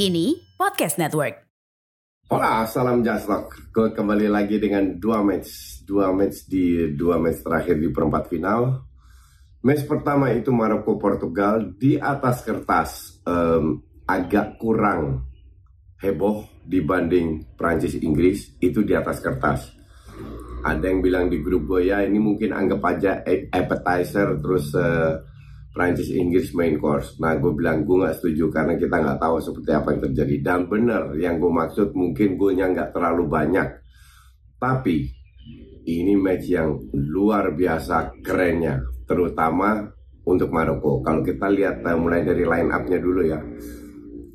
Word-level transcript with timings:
Kini 0.00 0.56
Podcast 0.56 0.96
Network. 0.96 1.44
Hola, 2.32 2.64
salam 2.64 3.04
jaslok. 3.04 3.68
Kembali 3.68 4.32
lagi 4.32 4.56
dengan 4.56 4.96
dua 4.96 5.20
match, 5.20 5.84
dua 5.84 6.08
match 6.08 6.48
di 6.48 6.96
dua 6.96 7.20
match 7.20 7.44
terakhir 7.44 7.76
di 7.76 7.92
perempat 7.92 8.32
final. 8.32 8.80
Match 9.60 9.84
pertama 9.84 10.32
itu 10.32 10.56
Maroko 10.56 10.96
Portugal 10.96 11.76
di 11.76 12.00
atas 12.00 12.40
kertas 12.40 13.20
um, 13.28 13.76
agak 14.08 14.56
kurang 14.56 15.28
heboh 16.00 16.48
dibanding 16.64 17.52
Prancis 17.52 17.92
Inggris 18.00 18.56
itu 18.56 18.80
di 18.80 18.96
atas 18.96 19.20
kertas. 19.20 19.68
Ada 20.64 20.88
yang 20.88 21.04
bilang 21.04 21.28
di 21.28 21.44
grup 21.44 21.76
gue 21.76 21.92
ya 21.92 22.00
ini 22.00 22.16
mungkin 22.16 22.56
anggap 22.56 22.80
aja 22.88 23.20
appetizer 23.52 24.40
terus 24.40 24.72
uh, 24.72 25.28
Prancis 25.70 26.10
Inggris 26.10 26.50
main 26.52 26.76
course. 26.82 27.14
Nah 27.22 27.38
gue 27.38 27.54
bilang 27.54 27.86
gue 27.86 27.96
nggak 28.02 28.18
setuju 28.18 28.50
karena 28.50 28.74
kita 28.74 28.96
nggak 28.98 29.20
tahu 29.22 29.36
seperti 29.38 29.70
apa 29.70 29.88
yang 29.94 30.02
terjadi. 30.10 30.36
Dan 30.42 30.60
benar 30.66 31.02
yang 31.14 31.38
gue 31.38 31.52
maksud 31.52 31.94
mungkin 31.94 32.34
golnya 32.34 32.66
nggak 32.70 32.90
terlalu 32.90 33.24
banyak. 33.30 33.68
Tapi 34.58 34.96
ini 35.86 36.14
match 36.18 36.46
yang 36.50 36.74
luar 36.92 37.54
biasa 37.54 38.18
kerennya. 38.18 38.82
Terutama 39.06 39.86
untuk 40.26 40.50
Maroko. 40.50 41.00
Kalau 41.02 41.22
kita 41.22 41.46
lihat 41.48 41.86
uh, 41.86 41.96
mulai 41.96 42.26
dari 42.26 42.42
line 42.42 42.70
up-nya 42.70 42.98
dulu 42.98 43.22
ya. 43.26 43.40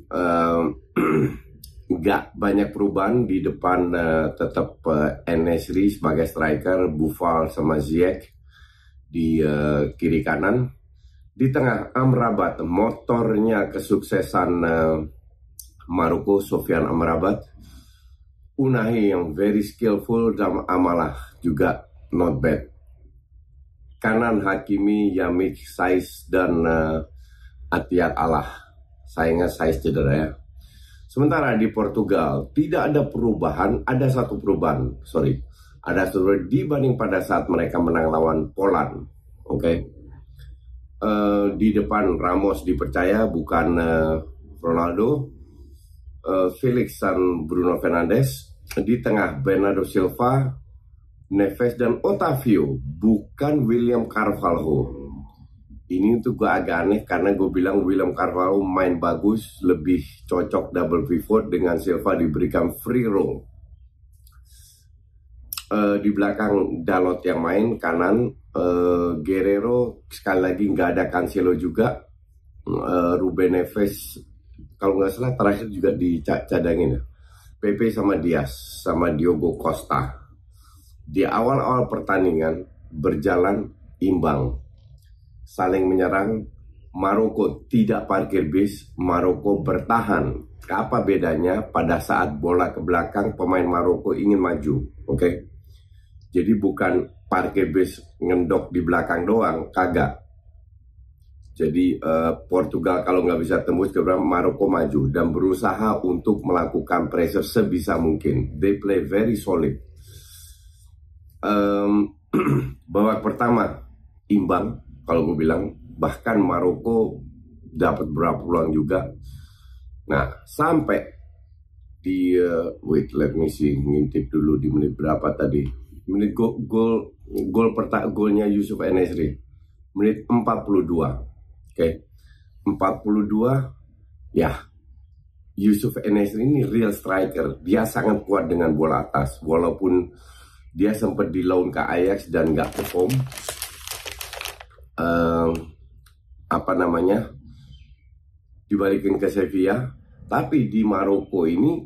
nggak 1.86 2.34
banyak 2.34 2.74
perubahan 2.74 3.30
di 3.30 3.38
depan 3.44 3.80
uh, 3.94 4.26
tetap 4.34 4.82
uh, 4.90 5.22
Enesri 5.22 5.86
sebagai 5.86 6.26
striker, 6.26 6.90
Buffal 6.90 7.46
sama 7.46 7.78
Ziyech 7.78 8.26
di 9.06 9.38
uh, 9.38 9.94
kiri 9.94 10.18
kanan 10.26 10.66
di 11.36 11.52
tengah 11.52 11.92
Amrabat, 11.92 12.64
motornya 12.64 13.68
kesuksesan 13.68 14.50
uh, 14.64 14.96
Maroko, 15.92 16.40
Sofian 16.40 16.88
Amrabat. 16.88 17.44
Unahi 18.56 19.12
yang 19.12 19.36
very 19.36 19.60
skillful 19.60 20.32
dan 20.32 20.64
Amalah 20.64 21.12
juga 21.44 21.84
not 22.08 22.40
bad. 22.40 22.72
Kanan 24.00 24.40
Hakimi, 24.40 25.12
Yamik, 25.12 25.60
Saiz, 25.60 26.24
dan 26.32 26.64
uh, 26.64 27.04
Atiat 27.68 28.16
Allah. 28.16 28.48
Sayangnya 29.04 29.52
Saiz 29.52 29.84
cedera 29.84 30.12
ya. 30.16 30.28
Sementara 31.04 31.52
di 31.52 31.68
Portugal 31.68 32.48
tidak 32.56 32.92
ada 32.92 33.04
perubahan, 33.04 33.84
ada 33.84 34.08
satu 34.08 34.40
perubahan, 34.40 35.04
sorry. 35.04 35.36
Ada 35.84 36.08
satu 36.08 36.48
dibanding 36.48 36.96
pada 36.96 37.20
saat 37.20 37.44
mereka 37.52 37.76
menang 37.76 38.08
lawan 38.08 38.38
Poland. 38.56 39.04
Oke. 39.44 39.60
Okay? 39.60 39.95
Uh, 41.02 41.52
di 41.56 41.72
depan 41.72 42.16
Ramos 42.16 42.64
dipercaya 42.64 43.28
bukan 43.28 43.66
uh, 43.76 44.14
Ronaldo, 44.60 45.30
uh, 46.24 46.48
Felix 46.56 47.00
dan 47.00 47.44
Bruno 47.44 47.76
Fernandes 47.78 48.56
di 48.76 48.98
tengah 49.00 49.38
Bernardo 49.40 49.86
Silva, 49.86 50.50
Neves 51.32 51.74
dan 51.74 51.98
Otavio 52.02 52.78
bukan 52.78 53.66
William 53.66 54.06
Carvalho. 54.06 55.06
Ini 55.86 56.18
tuh 56.18 56.34
gue 56.34 56.50
agak 56.50 56.82
aneh 56.82 57.02
karena 57.06 57.30
gue 57.30 57.46
bilang 57.46 57.86
William 57.86 58.10
Carvalho 58.10 58.58
main 58.58 58.98
bagus, 58.98 59.62
lebih 59.62 60.02
cocok 60.26 60.74
double 60.74 61.06
pivot 61.06 61.46
dengan 61.46 61.78
Silva 61.78 62.18
diberikan 62.18 62.74
free 62.82 63.06
roll. 63.06 63.55
Uh, 65.66 65.98
di 65.98 66.14
belakang 66.14 66.86
Dalot 66.86 67.18
yang 67.26 67.42
main 67.42 67.74
kanan 67.74 68.30
uh, 68.54 69.18
Guerrero 69.18 70.06
sekali 70.06 70.40
lagi 70.46 70.64
nggak 70.70 70.88
ada 70.94 71.04
Cancelo 71.10 71.58
juga. 71.58 72.06
Uh, 72.62 73.18
Ruben 73.18 73.58
Neves 73.58 74.14
kalau 74.78 75.02
nggak 75.02 75.10
salah 75.10 75.34
terakhir 75.34 75.66
juga 75.66 75.90
dicadangin 75.90 76.94
ya. 76.94 77.02
PP 77.56 77.90
sama 77.90 78.14
Diaz 78.14 78.82
sama 78.86 79.10
Diogo 79.10 79.58
Costa. 79.58 80.06
Di 81.02 81.26
awal-awal 81.26 81.90
pertandingan 81.90 82.62
berjalan 82.94 83.66
imbang. 83.98 84.54
Saling 85.42 85.82
menyerang 85.86 86.46
Maroko 86.96 87.66
tidak 87.68 88.06
parkir 88.06 88.46
bis 88.46 88.94
Maroko 88.96 89.66
bertahan. 89.66 90.30
Apa 90.66 91.02
bedanya 91.02 91.62
pada 91.62 91.98
saat 91.98 92.38
bola 92.38 92.70
ke 92.70 92.78
belakang 92.78 93.34
pemain 93.34 93.66
Maroko 93.66 94.14
ingin 94.14 94.38
maju 94.38 94.74
oke? 95.10 95.18
okay? 95.18 95.55
Jadi 96.36 96.52
bukan 96.60 97.24
parkir 97.32 97.72
bis 97.72 97.96
ngendok 98.20 98.68
di 98.68 98.84
belakang 98.84 99.24
doang, 99.24 99.72
kagak. 99.72 100.20
Jadi 101.56 101.96
uh, 101.96 102.44
Portugal 102.44 103.00
kalau 103.00 103.24
nggak 103.24 103.40
bisa 103.40 103.64
tembus 103.64 103.88
ke 103.88 104.04
Maroko 104.04 104.68
maju 104.68 105.08
dan 105.08 105.32
berusaha 105.32 105.96
untuk 106.04 106.44
melakukan 106.44 107.08
pressure 107.08 107.40
sebisa 107.40 107.96
mungkin. 107.96 108.60
They 108.60 108.76
play 108.76 109.08
very 109.08 109.40
solid. 109.40 109.80
Um, 111.40 112.20
babak 112.92 113.24
pertama 113.24 113.88
imbang 114.28 114.84
kalau 115.08 115.32
gue 115.32 115.36
bilang 115.40 115.72
bahkan 115.96 116.36
Maroko 116.36 117.24
dapat 117.64 118.12
berapa 118.12 118.44
peluang 118.44 118.76
juga. 118.76 119.08
Nah 120.12 120.44
sampai 120.44 121.00
di 122.04 122.36
uh, 122.36 122.76
wait 122.84 123.16
let 123.16 123.32
me 123.32 123.48
see 123.48 123.72
ngintip 123.80 124.28
dulu 124.28 124.60
di 124.60 124.68
menit 124.68 124.92
berapa 124.92 125.32
tadi 125.32 125.64
menit 126.06 126.30
gol 126.32 126.62
gol 126.62 127.18
gol 127.50 127.74
pertama 127.74 128.06
golnya 128.10 128.46
Yusuf 128.46 128.78
Enesri. 128.82 129.34
Menit 129.98 130.24
42 130.28 130.86
oke. 130.86 131.18
Okay. 131.74 132.06
42 132.66 134.34
ya. 134.34 134.52
Yusuf 135.56 135.96
Enesri 136.04 136.44
ini 136.44 136.62
real 136.68 136.92
striker. 136.92 137.58
Dia 137.64 137.88
sangat 137.88 138.22
kuat 138.28 138.46
dengan 138.46 138.76
bola 138.76 139.08
atas. 139.08 139.40
Walaupun 139.40 140.12
dia 140.76 140.92
sempat 140.92 141.32
di 141.32 141.40
loan 141.40 141.72
ke 141.72 141.80
Ajax 141.80 142.28
dan 142.28 142.52
nggak 142.52 142.76
perform. 142.76 143.12
Um, 145.00 145.52
apa 146.52 146.72
namanya? 146.76 147.32
Dibalikin 148.68 149.16
ke 149.16 149.32
Sevilla. 149.32 149.96
Tapi 150.28 150.68
di 150.68 150.84
Maroko 150.84 151.48
ini 151.48 151.80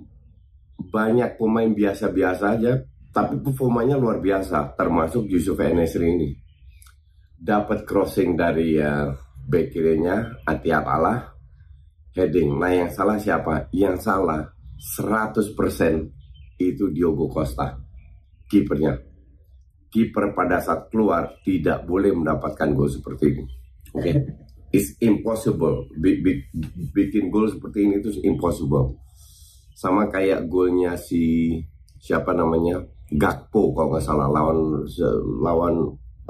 banyak 0.80 1.38
pemain 1.38 1.70
biasa-biasa 1.70 2.44
aja 2.56 2.80
tapi 3.10 3.42
performanya 3.42 3.98
luar 3.98 4.22
biasa 4.22 4.74
termasuk 4.78 5.26
Yusuf 5.26 5.58
Enesri 5.58 6.06
ini. 6.06 6.30
Dapat 7.40 7.88
crossing 7.88 8.36
dari 8.36 8.76
uh, 8.76 9.10
back 9.48 9.72
kirinya 9.72 10.44
Atiat 10.44 10.84
Allah 10.84 11.32
heading 12.12 12.58
nah 12.58 12.70
yang 12.70 12.90
salah 12.90 13.16
siapa? 13.16 13.70
Yang 13.72 14.06
salah 14.10 14.44
100% 14.76 15.56
itu 16.60 16.84
Diogo 16.92 17.30
Costa 17.30 17.78
kipernya. 18.50 18.98
Kiper 19.90 20.30
pada 20.38 20.62
saat 20.62 20.86
keluar 20.86 21.42
tidak 21.42 21.82
boleh 21.82 22.14
mendapatkan 22.14 22.70
gol 22.78 22.86
seperti 22.86 23.24
ini. 23.26 23.44
Oke? 23.90 24.02
Okay? 24.06 24.16
it's 24.70 24.94
impossible. 25.02 25.90
Bikin 26.94 27.30
gol 27.30 27.50
seperti 27.50 27.86
ini 27.86 27.98
itu 27.98 28.14
impossible. 28.22 28.98
Sama 29.74 30.06
kayak 30.06 30.46
golnya 30.46 30.94
si 30.94 31.58
siapa 31.98 32.32
namanya 32.32 32.86
Gakpo 33.10 33.74
kalau 33.74 33.94
nggak 33.94 34.06
salah 34.06 34.28
lawan 34.30 34.86
lawan 35.42 35.74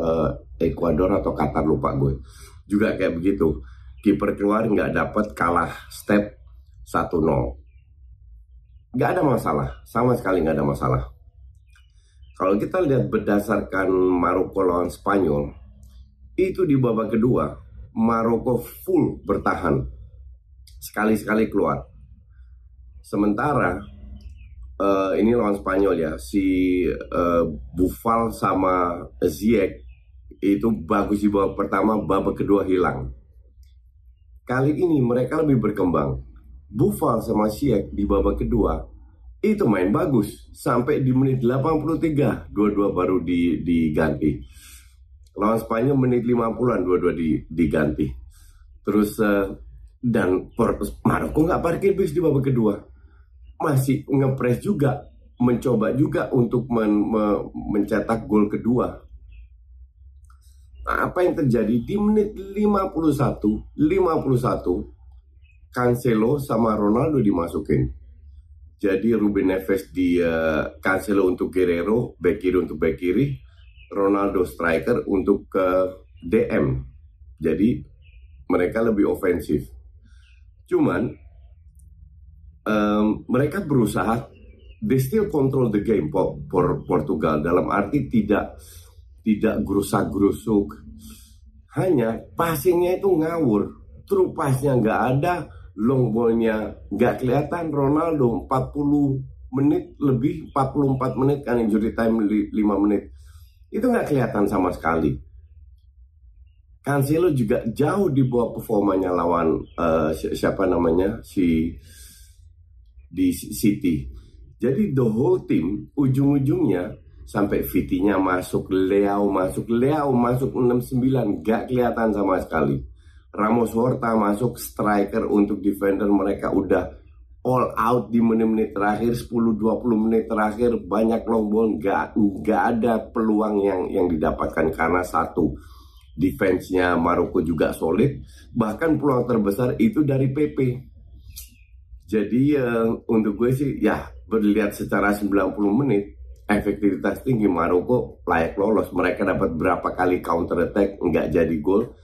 uh, 0.01 0.33
Ecuador 0.57 1.21
atau 1.21 1.37
Qatar 1.37 1.65
lupa 1.65 1.93
gue 1.97 2.17
juga 2.71 2.97
kayak 2.97 3.21
begitu 3.21 3.61
kiper 4.01 4.33
keluar 4.39 4.65
nggak 4.65 4.97
dapat 4.97 5.37
kalah 5.37 5.73
step 5.93 6.41
1-0. 6.91 8.99
Gak 8.99 9.11
ada 9.15 9.23
masalah, 9.23 9.79
sama 9.87 10.19
sekali 10.19 10.43
gak 10.43 10.59
ada 10.59 10.67
masalah. 10.67 11.07
Kalau 12.35 12.59
kita 12.59 12.83
lihat 12.83 13.07
berdasarkan 13.07 13.87
Maroko 13.95 14.67
lawan 14.67 14.91
Spanyol, 14.91 15.55
itu 16.35 16.67
di 16.67 16.75
babak 16.75 17.15
kedua, 17.15 17.55
Maroko 17.95 18.59
full 18.59 19.23
bertahan. 19.23 19.87
Sekali-sekali 20.83 21.47
keluar. 21.47 21.87
Sementara 23.05 23.79
uh, 24.81 25.13
ini 25.21 25.37
lawan 25.37 25.61
Spanyol 25.61 25.95
ya, 26.01 26.13
si 26.17 26.83
uh, 26.89 27.45
Buffal 27.77 28.33
sama 28.33 29.05
Ziyech 29.21 29.85
itu 30.41 30.73
bagus 30.89 31.21
di 31.21 31.29
babak 31.29 31.69
pertama, 31.69 32.01
babak 32.01 32.41
kedua 32.41 32.65
hilang. 32.65 33.13
Kali 34.49 34.73
ini 34.73 35.05
mereka 35.05 35.45
lebih 35.45 35.61
berkembang. 35.61 36.25
Buffal 36.73 37.21
sama 37.21 37.53
Ziyech 37.53 37.93
di 37.93 38.09
babak 38.09 38.41
kedua 38.41 38.91
itu 39.41 39.65
main 39.65 39.89
bagus 39.89 40.53
sampai 40.53 41.01
di 41.01 41.17
menit 41.17 41.41
83 41.41 42.53
dua-dua 42.53 42.93
baru 42.93 43.25
di, 43.25 43.65
diganti. 43.65 44.37
Lawan 45.41 45.57
Spanyol 45.57 45.97
menit 45.97 46.29
50-an 46.29 46.81
dua-dua 46.85 47.13
di, 47.17 47.41
diganti. 47.49 48.05
Terus 48.85 49.17
uh, 49.25 49.49
dan 50.01 50.53
Maroko 51.05 51.41
nggak 51.45 51.63
parkir 51.65 51.97
bis 51.97 52.13
di 52.13 52.21
babak 52.21 52.53
kedua. 52.53 52.90
Masih 53.61 54.09
ngepres 54.09 54.65
juga, 54.65 55.13
mencoba 55.37 55.93
juga 55.93 56.33
untuk 56.33 56.67
men, 56.73 56.91
me, 56.91 57.25
mencetak 57.53 58.25
gol 58.25 58.49
kedua. 58.49 59.05
Nah, 60.89 61.07
apa 61.07 61.23
yang 61.23 61.37
terjadi 61.37 61.77
di 61.85 61.95
menit 62.01 62.33
51, 62.35 63.77
51 63.77 65.71
Cancelo 65.71 66.41
sama 66.43 66.75
Ronaldo 66.75 67.23
dimasukin 67.23 68.01
jadi 68.81 69.13
Ruben 69.13 69.53
Neves 69.53 69.93
di 69.93 70.17
uh, 70.25 70.81
Cancelo 70.81 71.29
untuk 71.29 71.53
Guerrero, 71.53 72.17
back 72.17 72.41
kiri 72.41 72.57
untuk 72.65 72.81
back 72.81 72.97
kiri, 72.97 73.37
Ronaldo 73.93 74.49
striker 74.49 75.05
untuk 75.05 75.53
ke 75.53 75.61
uh, 75.61 76.01
DM. 76.25 76.81
Jadi 77.37 77.85
mereka 78.49 78.81
lebih 78.81 79.05
ofensif. 79.13 79.69
Cuman 80.65 81.13
um, 82.67 83.25
mereka 83.29 83.63
berusaha 83.65 84.29
they 84.81 84.99
still 84.99 85.29
control 85.29 85.69
the 85.69 85.85
game 85.85 86.09
for, 86.09 86.41
for 86.49 86.81
Portugal. 86.89 87.45
Dalam 87.45 87.69
arti 87.69 88.09
tidak 88.09 88.57
tidak 89.21 89.61
gerusak-gerusuk. 89.63 90.81
Hanya 91.77 92.19
passingnya 92.35 92.99
itu 92.99 93.09
ngawur. 93.15 93.79
True 94.09 94.35
passnya 94.35 94.75
nggak 94.75 95.01
ada, 95.15 95.47
long 95.79 96.11
ballnya 96.11 96.75
nggak 96.91 97.23
kelihatan. 97.23 97.71
Ronaldo 97.71 98.49
40 98.51 99.55
menit 99.55 99.95
lebih 100.03 100.51
44 100.51 101.21
menit 101.21 101.39
kan 101.47 101.61
injury 101.63 101.95
time 101.95 102.27
5 102.27 102.51
menit. 102.83 103.15
Itu 103.71 103.87
nggak 103.87 104.11
kelihatan 104.11 104.51
sama 104.51 104.75
sekali. 104.75 105.15
Cancelo 106.81 107.29
juga 107.31 107.61
jauh 107.71 108.09
di 108.09 108.25
bawah 108.25 108.57
performanya 108.57 109.13
lawan 109.13 109.63
uh, 109.77 110.11
siapa 110.17 110.65
namanya? 110.65 111.21
Si 111.21 111.77
di 113.11 113.35
City. 113.35 114.07
Jadi 114.61 114.95
the 114.95 115.03
whole 115.03 115.43
team 115.45 115.91
ujung-ujungnya 115.99 116.95
sampai 117.27 117.63
Vitinya 117.67 118.19
masuk 118.19 118.71
Leo 118.71 119.31
masuk 119.31 119.67
Leo 119.71 120.15
masuk 120.15 120.55
69 120.55 121.43
gak 121.43 121.67
kelihatan 121.67 122.11
sama 122.15 122.39
sekali. 122.39 122.79
Ramos 123.31 123.71
Horta 123.75 124.15
masuk 124.19 124.59
striker 124.59 125.27
untuk 125.31 125.63
defender 125.63 126.11
mereka 126.11 126.51
udah 126.51 126.91
all 127.47 127.73
out 127.73 128.11
di 128.13 128.21
menit-menit 128.21 128.75
terakhir 128.75 129.17
10-20 129.17 129.63
menit 129.97 130.25
terakhir 130.29 130.77
banyak 130.83 131.23
long 131.25 131.47
ball 131.49 131.69
nggak 131.79 132.19
nggak 132.19 132.63
ada 132.77 133.01
peluang 133.15 133.65
yang 133.65 133.83
yang 133.89 134.07
didapatkan 134.11 134.69
karena 134.75 135.01
satu 135.01 135.57
defense-nya 136.21 137.01
Maroko 137.01 137.41
juga 137.41 137.73
solid. 137.73 138.21
Bahkan 138.53 139.01
peluang 139.01 139.25
terbesar 139.25 139.79
itu 139.81 140.05
dari 140.05 140.29
PP 140.29 140.90
jadi 142.11 142.43
uh, 142.59 143.07
untuk 143.07 143.39
gue 143.39 143.51
sih 143.55 143.71
ya 143.79 144.11
berlihat 144.27 144.75
secara 144.75 145.15
90 145.15 145.55
menit 145.79 146.19
efektivitas 146.51 147.23
tinggi 147.23 147.47
Maroko 147.47 148.19
layak 148.27 148.59
lolos 148.59 148.91
mereka 148.91 149.23
dapat 149.23 149.55
berapa 149.55 149.95
kali 149.95 150.19
counter 150.19 150.67
attack 150.67 150.99
nggak 150.99 151.31
jadi 151.31 151.57
gol 151.63 151.95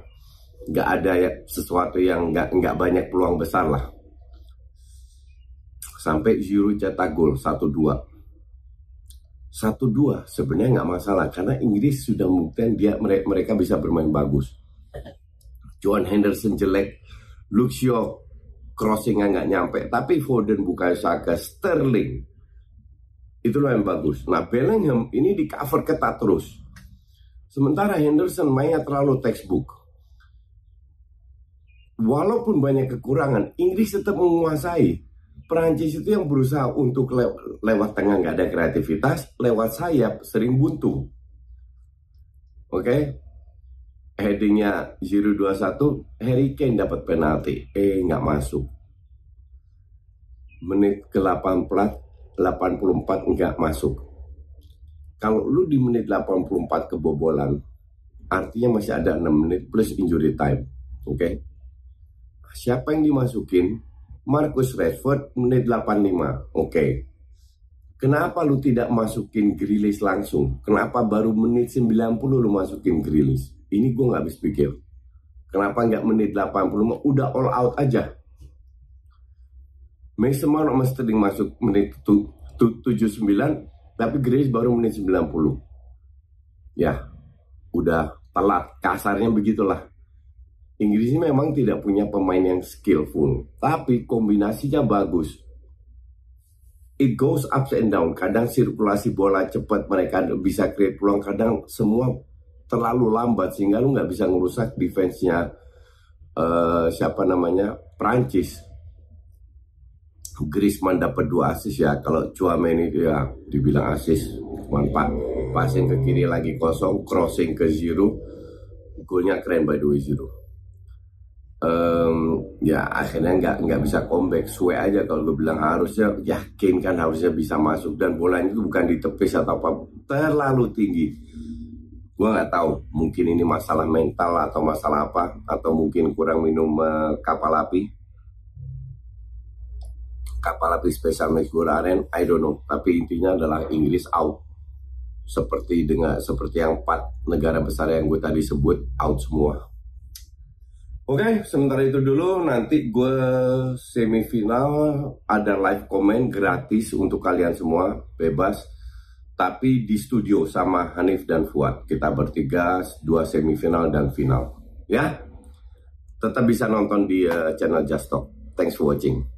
Nggak 0.68 0.88
ada 1.00 1.12
ya 1.16 1.30
sesuatu 1.48 1.96
yang 1.96 2.30
nggak 2.30 2.52
nggak 2.52 2.76
banyak 2.76 3.04
peluang 3.08 3.40
besar 3.40 3.64
lah. 3.64 3.88
Sampai 5.96 6.38
Giroud 6.38 6.76
cetak 6.76 7.16
gol 7.16 7.34
satu 7.34 7.66
dua. 7.72 7.96
Satu 9.48 9.88
dua 9.88 10.20
sebenarnya 10.28 10.80
nggak 10.84 10.90
masalah 11.00 11.32
karena 11.32 11.56
Inggris 11.56 12.04
sudah 12.04 12.28
mungkin 12.28 12.76
dia 12.76 13.00
mereka 13.00 13.56
bisa 13.56 13.80
bermain 13.80 14.12
bagus. 14.12 14.52
John 15.80 16.04
Henderson 16.04 16.60
jelek 16.60 17.00
Luxio 17.56 18.26
crossingnya 18.76 19.32
nggak 19.32 19.48
nyampe 19.48 19.80
tapi 19.88 20.20
Foden 20.20 20.60
bukan 20.60 20.92
Saka 20.92 21.40
Sterling 21.40 22.20
itulah 23.40 23.72
yang 23.72 23.86
bagus. 23.86 24.28
Nah 24.28 24.44
Bellingham 24.44 25.08
ini 25.14 25.32
di 25.32 25.48
cover 25.48 25.86
ketat 25.86 26.20
terus 26.20 26.65
sementara 27.56 27.96
Henderson 27.96 28.52
mainnya 28.52 28.84
terlalu 28.84 29.24
textbook 29.24 29.86
walaupun 32.00 32.60
banyak 32.60 32.92
kekurangan, 32.96 33.56
Inggris 33.56 33.96
tetap 33.96 34.16
menguasai. 34.16 35.04
Perancis 35.46 36.02
itu 36.02 36.10
yang 36.10 36.26
berusaha 36.26 36.66
untuk 36.74 37.14
le 37.14 37.30
lewat 37.62 37.94
tengah 37.94 38.18
nggak 38.18 38.34
ada 38.34 38.46
kreativitas, 38.50 39.30
lewat 39.38 39.78
sayap 39.78 40.26
sering 40.26 40.58
buntu. 40.58 41.06
Oke, 42.66 42.82
okay? 42.82 43.00
headingnya 44.18 44.98
021, 44.98 46.18
Harry 46.18 46.58
Kane 46.58 46.82
dapat 46.82 47.06
penalti, 47.06 47.70
eh 47.70 48.02
nggak 48.02 48.24
masuk. 48.26 48.66
Menit 50.66 51.06
ke 51.06 51.22
84, 51.22 52.34
84 52.34 53.30
nggak 53.30 53.54
masuk. 53.54 53.94
Kalau 55.16 55.48
lu 55.48 55.64
di 55.64 55.80
menit 55.80 56.04
84 56.04 56.92
kebobolan, 56.92 57.56
artinya 58.28 58.76
masih 58.76 58.92
ada 59.00 59.16
6 59.16 59.24
menit 59.32 59.68
plus 59.72 59.96
injury 59.96 60.36
time. 60.36 60.68
Oke, 61.06 61.16
okay? 61.16 61.32
Siapa 62.56 62.96
yang 62.96 63.04
dimasukin? 63.04 63.84
Marcus 64.26 64.74
Rashford 64.74 65.36
menit 65.38 65.68
85. 65.68 65.76
Oke. 65.76 66.40
Okay. 66.52 66.90
Kenapa 67.96 68.44
lu 68.44 68.60
tidak 68.60 68.92
masukin 68.92 69.56
Grilis 69.56 70.04
langsung? 70.04 70.60
Kenapa 70.60 71.00
baru 71.00 71.32
menit 71.32 71.72
90 71.72 72.20
lu 72.20 72.50
masukin 72.52 73.00
Grilis? 73.00 73.56
Ini 73.72 73.92
gue 73.96 74.04
nggak 74.04 74.20
habis 74.20 74.36
pikir. 74.36 74.72
Kenapa 75.48 75.86
nggak 75.86 76.04
menit 76.04 76.36
80? 76.36 77.06
Udah 77.06 77.32
all 77.32 77.48
out 77.48 77.72
aja. 77.80 78.12
Mason 80.16 80.48
Mount 80.48 80.72
sama 80.72 80.84
Sterling 80.88 81.20
masuk 81.20 81.48
menit 81.60 81.92
79, 82.04 83.68
tapi 83.96 84.20
Grilis 84.20 84.52
baru 84.52 84.76
menit 84.76 85.00
90. 85.00 86.76
Ya, 86.76 87.08
udah 87.72 88.20
telat. 88.36 88.76
Kasarnya 88.84 89.32
begitulah. 89.32 89.88
Inggris 90.76 91.08
ini 91.08 91.32
memang 91.32 91.56
tidak 91.56 91.80
punya 91.80 92.04
pemain 92.04 92.44
yang 92.44 92.60
skillful, 92.60 93.48
tapi 93.56 94.04
kombinasinya 94.04 94.84
bagus. 94.84 95.40
It 97.00 97.16
goes 97.16 97.48
up 97.48 97.72
and 97.72 97.88
down. 97.88 98.12
Kadang 98.12 98.44
sirkulasi 98.44 99.16
bola 99.16 99.48
cepat 99.48 99.88
mereka 99.88 100.20
bisa 100.36 100.76
create 100.76 101.00
peluang, 101.00 101.24
kadang 101.24 101.64
semua 101.64 102.12
terlalu 102.68 103.08
lambat 103.08 103.56
sehingga 103.56 103.80
lu 103.80 103.96
nggak 103.96 104.10
bisa 104.10 104.28
ngerusak 104.28 104.76
defense-nya 104.76 105.48
uh, 106.36 106.92
siapa 106.92 107.24
namanya 107.24 107.72
Prancis. 107.96 108.60
Griezmann 110.44 111.00
dapat 111.00 111.24
dua 111.24 111.56
asis 111.56 111.80
ya. 111.80 111.96
Kalau 112.04 112.28
Chouameni 112.36 112.92
itu 112.92 113.08
ya 113.08 113.24
dibilang 113.48 113.96
asis, 113.96 114.36
manfaat. 114.68 115.08
Passing 115.56 115.88
ke 115.88 115.96
kiri 116.04 116.28
lagi 116.28 116.60
kosong, 116.60 117.00
crossing 117.08 117.56
ke 117.56 117.64
zero, 117.72 118.12
golnya 119.08 119.40
keren 119.40 119.64
by 119.64 119.80
the 119.80 119.88
way 119.88 119.96
zero 119.96 120.46
um, 121.62 122.44
ya 122.60 122.84
akhirnya 122.90 123.32
nggak 123.38 123.56
nggak 123.64 123.80
bisa 123.84 123.98
comeback. 124.04 124.46
Suwe 124.50 124.74
aja 124.76 125.04
kalau 125.08 125.32
gue 125.32 125.36
bilang 125.40 125.60
harusnya 125.60 126.12
yakin 126.20 126.82
kan 126.82 126.96
harusnya 126.98 127.30
bisa 127.32 127.56
masuk. 127.56 127.96
Dan 127.96 128.20
bolanya 128.20 128.52
itu 128.52 128.60
bukan 128.60 128.84
di 128.88 128.96
tepis 129.00 129.32
atau 129.36 129.56
apa 129.56 129.68
terlalu 130.04 130.64
tinggi. 130.72 131.06
Gue 132.16 132.28
nggak 132.32 132.48
tahu 132.48 132.80
mungkin 132.96 133.24
ini 133.36 133.44
masalah 133.44 133.84
mental 133.84 134.32
atau 134.48 134.60
masalah 134.64 135.08
apa 135.12 135.36
atau 135.44 135.70
mungkin 135.76 136.16
kurang 136.16 136.44
minum 136.44 136.72
uh, 136.80 137.12
kapal 137.20 137.52
api 137.52 137.92
kapal 140.46 140.78
spesial 140.94 141.34
Meguraren 141.34 142.06
I 142.14 142.22
don't 142.22 142.38
know 142.38 142.62
tapi 142.62 143.02
intinya 143.02 143.34
adalah 143.34 143.66
Inggris 143.66 144.06
out 144.14 144.46
seperti 145.26 145.82
dengan 145.82 146.22
seperti 146.22 146.62
yang 146.62 146.86
empat 146.86 147.26
negara 147.26 147.58
besar 147.58 147.90
yang 147.90 148.06
gue 148.06 148.22
tadi 148.22 148.38
sebut 148.38 148.94
out 149.02 149.18
semua 149.18 149.58
Oke, 151.06 151.22
okay, 151.22 151.34
sementara 151.46 151.86
itu 151.86 152.02
dulu 152.02 152.42
nanti 152.42 152.90
gue 152.90 153.14
semifinal 153.78 154.70
ada 155.30 155.54
live 155.54 155.86
comment 155.86 156.26
gratis 156.26 156.90
untuk 156.98 157.22
kalian 157.22 157.54
semua, 157.54 157.94
bebas. 158.18 158.66
Tapi 159.38 159.86
di 159.86 159.94
studio 160.02 160.50
sama 160.50 160.90
Hanif 160.98 161.22
dan 161.22 161.46
Fuad. 161.46 161.86
Kita 161.86 162.10
bertiga, 162.10 162.82
dua 163.06 163.22
semifinal 163.22 163.86
dan 163.86 164.10
final. 164.10 164.58
Ya, 164.90 165.22
tetap 166.18 166.42
bisa 166.42 166.66
nonton 166.66 167.06
di 167.06 167.22
uh, 167.22 167.54
channel 167.54 167.86
Just 167.86 168.10
Talk. 168.10 168.26
Thanks 168.58 168.74
for 168.74 168.90
watching. 168.90 169.35